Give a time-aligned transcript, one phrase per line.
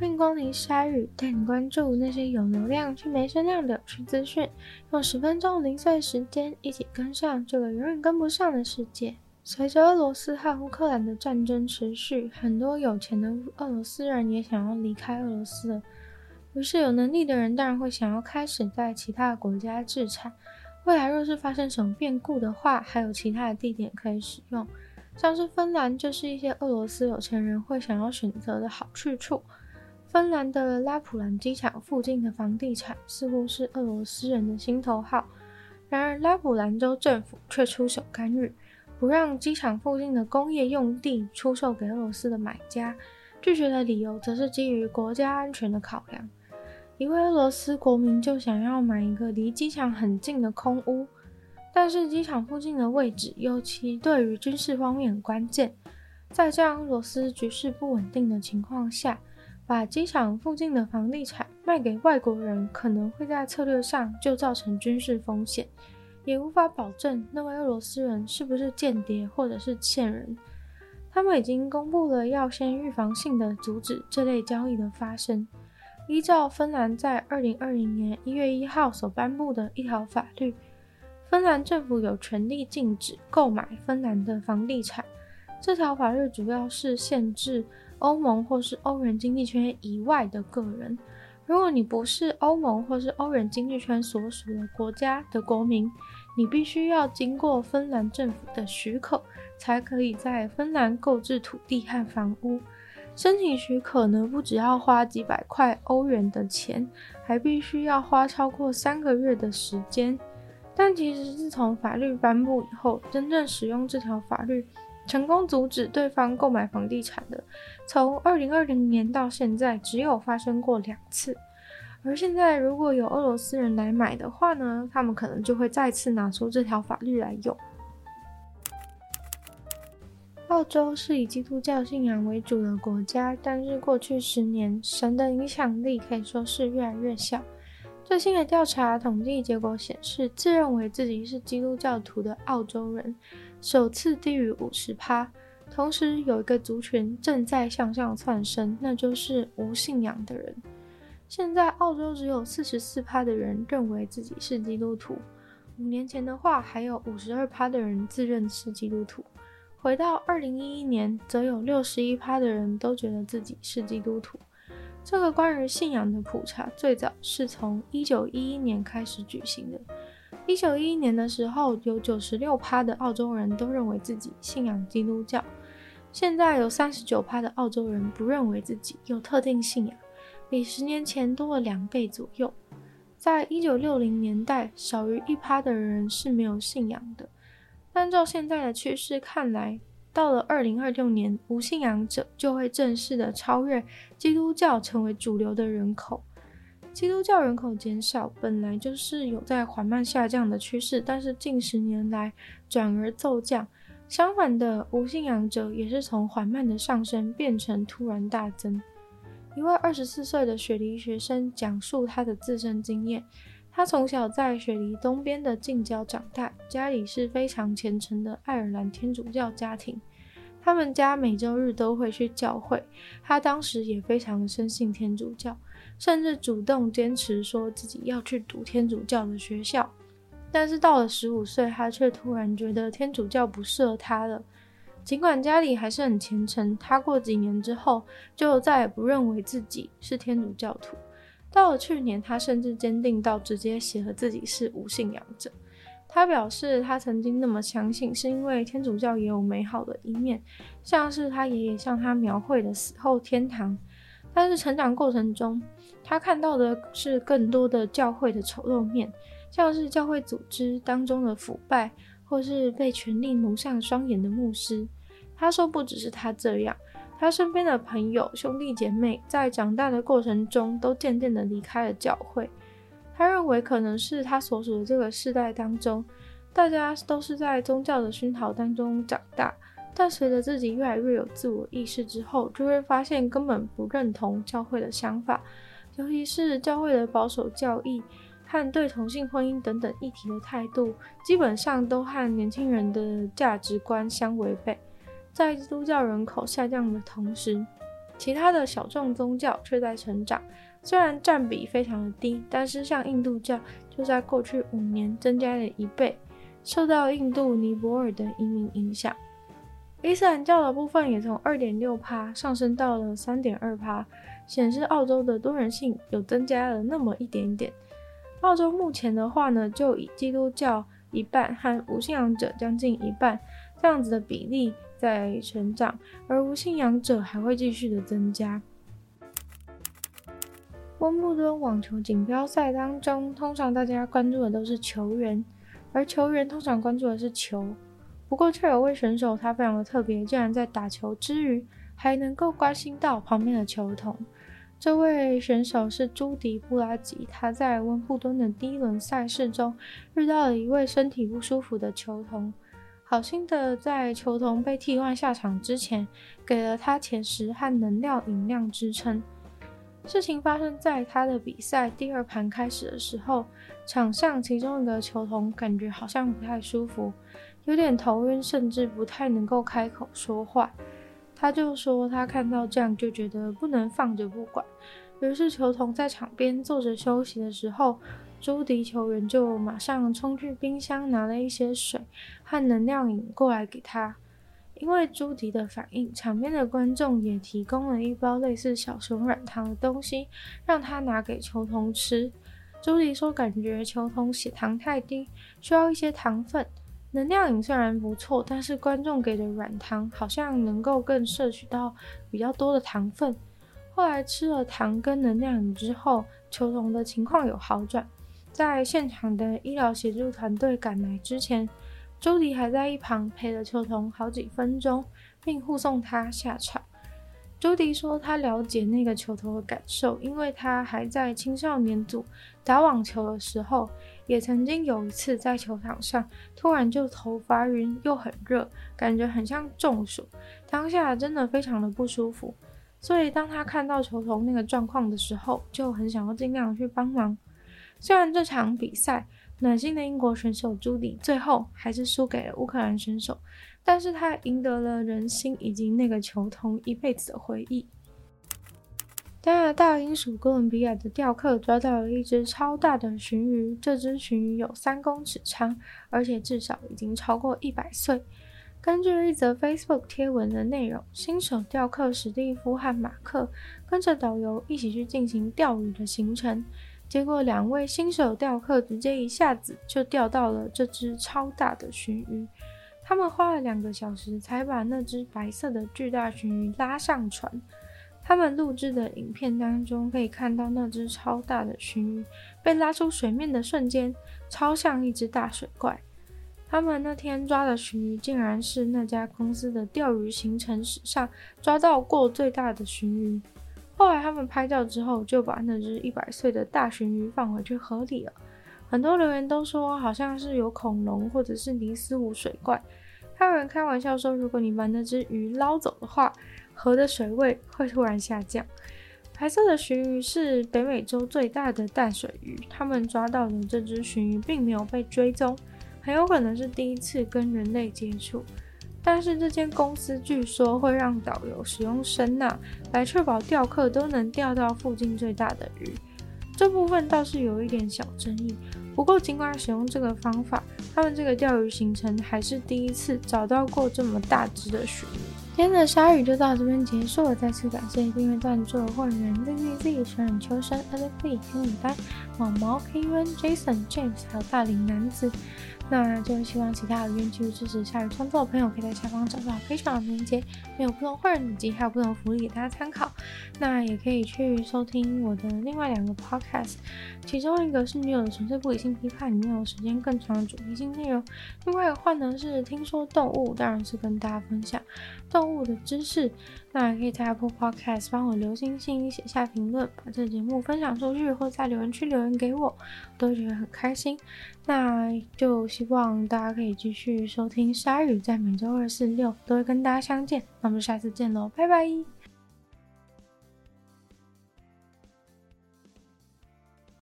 [0.00, 4.48] 欢迎光临鲨语，带你关注那些有流量却没声量的有趣资讯。
[4.92, 9.16] 用十分钟零碎时间，一起跟上这个永远跟不上的世界。
[9.42, 15.82] 随着俄罗斯和乌克兰的战争持续，很多有钱的俄罗斯人也想要离开俄罗斯了。
[16.52, 20.32] 于是，有能力的人当然会想要开始在其他国家置产。
[20.84, 24.64] 未来若是发生什么变故的话，还有其他的地点可以使用，
[25.16, 29.42] 像是芬兰，就是一些俄罗斯有钱人会想要选择的好去处。
[30.10, 35.26] 芬兰的拉普兰机场附近的房地产似乎是俄罗斯人的心头好，
[35.90, 38.50] 然而拉普兰州政府却出手干预，
[38.98, 42.96] 不让机场附近的工业用地出售给俄罗斯的买家。
[43.40, 46.28] 拒绝的理由则是基于国家安全的考量。
[46.96, 51.06] 一位俄罗斯国民就想要买一个离机场很近的空屋，
[51.72, 55.76] 但是机场附近的位置尤其对于军事方面很关键。
[56.30, 59.20] 在这样俄罗斯局势不稳定的情况下，
[59.68, 65.68] 把机场附近的房地产卖给外国人，可能会在策略上就造成军事风险，
[66.24, 70.34] 也无法保证那位俄罗斯人是不是间谍或者是线人。
[71.10, 75.46] 他们已经公布了要先预防性的阻止这类交易的发生。
[76.08, 80.54] 依照芬兰在二零二零年一月一号所颁布的一条法律，
[81.28, 85.04] 芬兰政府有权利禁止购买芬兰的房地产。
[85.60, 87.64] 这条法律主要是限制。
[88.00, 90.96] 欧盟或是欧元经济圈以外的个人，
[91.46, 95.90] 如果你不是欧盟或是欧元经济圈所属的国家的国民，
[96.36, 99.20] 你必须要经过芬兰政府的许可，
[99.58, 102.60] 才可以在芬兰购置土地和房屋。
[103.16, 106.88] 申请许可呢，不只要花几百块欧元的钱，
[107.24, 110.16] 还必须要花超过三个月的时间。
[110.72, 114.64] 但其实自从法律颁布以后，真正使用这条法律。
[115.08, 117.42] 成功阻止对方购买房地产的，
[117.86, 121.36] 从二零二零年到现在只有发生过两次。
[122.04, 127.56] 而现在如果有俄罗斯人来买的话呢，他们可能就会再次拿出这条法律来用。
[130.46, 137.42] 澳洲是以基督教信仰为主的国家，但是过去十年，神的影响力可以说是越来越小。
[138.08, 143.14] 最新的调查统计结果显示，自认为自己是基督教徒的澳洲人，
[143.60, 145.30] 首次低于五十趴，
[145.70, 150.56] 同时有一个族群正在向上窜升，那就是无信仰的人。
[151.28, 155.18] 现在澳洲只有四十四趴的人认为自己是基督徒，
[155.78, 159.22] 五年前的话还有五十二趴的人自认是基督徒。
[159.76, 164.40] 回到二零一一年，则有六十一趴的人都觉得自己是基督徒。
[165.10, 169.80] 这个关于信仰的普查最早是从一九一一年开始举行的。
[170.46, 175.42] 一九一一年的时候，有九十六趴的澳洲人都认为自己信仰基督教。
[176.12, 179.96] 现在有三十九趴的澳洲人不认为自己有特定信仰，
[180.50, 182.52] 比十年前多了两倍左右。
[183.16, 187.26] 在一九六零年代，少于一趴的人是没有信仰的。
[187.94, 189.80] 按照现在的趋势看来，
[190.18, 193.80] 到了二零二六年，无信仰者就会正式的超越
[194.16, 196.20] 基督教，成为主流的人口。
[196.92, 202.32] 基督教人口减少本来就是有在缓慢下降的趋势，但是近十年来
[202.68, 203.64] 转而骤降。
[204.08, 208.82] 相反的，无信仰者也是从缓慢的上升变成突然大增。
[209.54, 213.22] 一位二十四岁的雪梨学生讲述他的自身经验：
[213.78, 220.00] 他从小在雪梨东边的近郊长大，家里是非常虔诚的爱尔兰天主教家庭，
[220.60, 222.82] 他们家每周日都会去教会。
[223.22, 225.56] 他当时也非常深信天主教。
[225.96, 229.88] 甚至主动坚持说自己要去读天主教的学校，
[230.50, 234.42] 但是到了十五岁，他却突然觉得天主教不适合他了。
[235.04, 238.02] 尽管家里还是很虔诚，他过几年之后
[238.34, 240.96] 就再也不认为自己是天主教徒。
[241.50, 245.50] 到了去年，他甚至坚定到直接写了自己是无信仰者。
[246.06, 250.42] 他表示，他曾经那么相信，是因为天主教也有美好的一面，
[250.82, 253.76] 像是他爷爷向他描绘的死后天堂。
[254.32, 255.60] 但是成长过程中，
[256.02, 259.12] 他看到的是更多的教会的丑陋面，
[259.50, 261.90] 像是教会组织当中的腐败，
[262.24, 264.86] 或是被权力蒙上双眼的牧师。
[265.36, 266.76] 他说，不只是他这样，
[267.18, 272.48] 他身边的朋友、兄弟姐妹在长大的过程中都渐渐的离开了教会。
[273.16, 276.04] 他认为，可能是他所属的这个世代当中，
[276.52, 279.52] 大家都是在宗教的熏陶当中长大。
[279.92, 285.42] 但随着自己越来越有自我意识之后，就会发现根本不认同教会的想法，
[285.96, 288.00] 尤其是教会的保守教义
[288.46, 290.94] 和对同性婚姻等等议题的态度，
[291.24, 294.78] 基本上都和年轻人的价值观相违背。
[295.38, 297.64] 在基督教人口下降的同时，
[298.16, 300.42] 其他的小众宗教却在成长，
[300.82, 306.18] 虽然占比非常的低，但是像印度教就在过去五年增加了一倍，
[306.64, 309.14] 受到印度尼泊尔的移民影响。
[310.02, 314.04] 伊斯兰教的部分也从二点六趴上升到了三点二趴，
[314.44, 317.72] 显示澳洲的多元性有增加了那么一点点。
[318.40, 323.38] 澳洲目前的话呢，就以基督教一半和无信仰者将近一半
[323.80, 328.60] 这样子的比例在成长，而无信仰者还会继续的增加。
[330.98, 335.44] 温布顿网球锦标赛当中，通常大家关注的都是球员，
[335.92, 337.66] 而球员通常关注的是球。
[338.28, 341.64] 不过，却有位选手他非常的特别，竟然在打球之余
[341.94, 344.14] 还能够关心到旁边的球童。
[344.78, 349.74] 这位选手是朱迪布拉吉，他在温布顿的第一轮赛事中
[350.14, 352.52] 遇到了一位身体不舒服的球童。
[353.10, 356.06] 好心的在球童被替换下场之前，
[356.44, 359.22] 给了他甜食和能量饮料支撑。
[360.04, 363.46] 事情发生在他的比赛第二盘开始的时候，
[363.86, 367.10] 场上其中一个球童感觉好像不太舒服，
[367.64, 370.70] 有点头晕，甚至不太能够开口说话。
[371.34, 374.62] 他就说他看到这样就觉得不能放着不管，
[375.22, 377.98] 于是球童在场边坐着休息的时候。
[378.40, 382.00] 朱迪球员就马上冲去冰箱拿了一些水
[382.44, 384.16] 和能量饮过来给他。
[384.76, 390.28] 因为朱迪的反应，场边的观众也提供了一包类似小熊软糖的东西，
[390.64, 392.30] 让他拿给球童吃。
[392.80, 395.28] 朱迪说，感觉球童血糖太低，
[395.60, 396.64] 需要一些糖分。
[397.10, 401.92] 能量饮虽然不错，但是观众给的软糖好像能够更摄取到
[402.30, 403.34] 比较多的糖分。
[403.96, 408.06] 后来吃了糖跟能量饮之后，球童的情况有好转。
[408.58, 411.68] 在现场的医疗协助团队赶来之前，
[412.18, 415.04] 朱迪还在一旁陪了球童好几分钟，
[415.44, 416.82] 并护送他下场。
[417.60, 422.26] 朱迪说，他了解那个球童的感受，因为他还在青少年组
[422.64, 423.88] 打网球的时候，
[424.26, 430.26] 也曾经有一次在球场上突然就头发晕，又很热，感觉很像中暑，
[430.68, 432.52] 当下真的非常的不舒服。
[432.98, 437.38] 所以当他看到球童那个状况的时候，就很想要尽量去帮忙。
[438.00, 439.26] 虽然这场比赛
[439.58, 443.38] 暖心的英国选手朱迪最后还是输给了乌克兰选手，
[443.82, 447.86] 但是他赢得了人心以及那个球童一辈子的回忆。
[449.40, 455.76] 加拿大英属哥伦比亚的钓客抓到了一只超大的鲟鱼，这只鲟鱼有三公尺长，
[456.10, 458.22] 而且至少已经超过一百岁。
[458.80, 463.50] 根据一则 Facebook 贴文的内容，新手钓客史蒂夫和马克
[463.88, 466.64] 跟着导游一起去进行钓鱼的行程。
[467.08, 472.46] 结果，两位新手钓客直接一下子就钓到了这只超大的鲟鱼。
[473.02, 477.50] 他们花了两个小时才把那只白色的巨大鲟鱼拉上船。
[478.22, 482.22] 他们录制的影片当中可以看到，那只超大的鲟鱼
[482.62, 484.14] 被拉出水面的瞬间，
[484.50, 485.98] 超像一只大水怪。
[486.68, 491.26] 他们那天抓的鲟鱼，竟然是那家公司的钓鱼行程史上
[491.62, 493.40] 抓到过最大的鲟鱼。
[493.98, 498.32] 后来他们拍照之后，就把那只一百岁的大鲟鱼放回去河里了。
[498.88, 502.80] 很多留言都说，好像是有恐龙或者是尼斯湖水怪。
[503.34, 506.32] 还有人开玩笑说，如果你把那只鱼捞走的话，
[506.74, 508.64] 河的水位会突然下降。
[509.36, 515.58] 白色的鲟鱼是北美洲最大的淡水鱼，他们抓到的这只鲟鱼并没有被追踪，
[516.00, 518.44] 很有可能是第一次跟人类接触。
[519.10, 522.58] 但是这间公司据说会让导游使用声呐
[522.92, 525.94] 来确保钓客都能钓到附近最大的鱼，
[526.54, 528.54] 这部分倒是有一点小争议。
[528.94, 530.62] 不过尽管使用这个方法，
[530.94, 535.18] 他们这个钓鱼行程还是第一次找到过这么大只的鲟鱼。
[535.56, 541.96] 今天的鲨鱼就到这边结束了，再次感谢订阅赞助的会员 ZZZ、小冉秋生、LFB、黑牡丹、
[542.38, 545.32] 毛毛、Kevin、Jason、James，还有大龄男子。
[545.90, 550.42] 那就希望其他有愿意继续支持下雨创作的朋友，可以在下方找到非常的链接，
[550.76, 553.10] 没有不同会员以及还有不同福利给大家参考。
[553.58, 556.74] 那也可以去收听我的另外两个 podcast，
[557.24, 561.22] 其中一个是女友的纯粹不理性批判，里面有时间更长的主题性内容；
[561.64, 564.80] 另外的话呢是听说动物，当然是跟大家分享。
[565.30, 566.30] 动物的知识。
[566.72, 572.76] 那也可以在 Apple Podcast 帮我留星星，写下评论，把这节目分享出去，或在留言区留言给我，我
[573.16, 574.18] 都觉得很开心。
[574.66, 580.42] 那就希望大家可以继续收听鲨鱼，在每周二、四、六都会跟大家相见。
[580.60, 582.17] 那我们下次见喽，拜拜。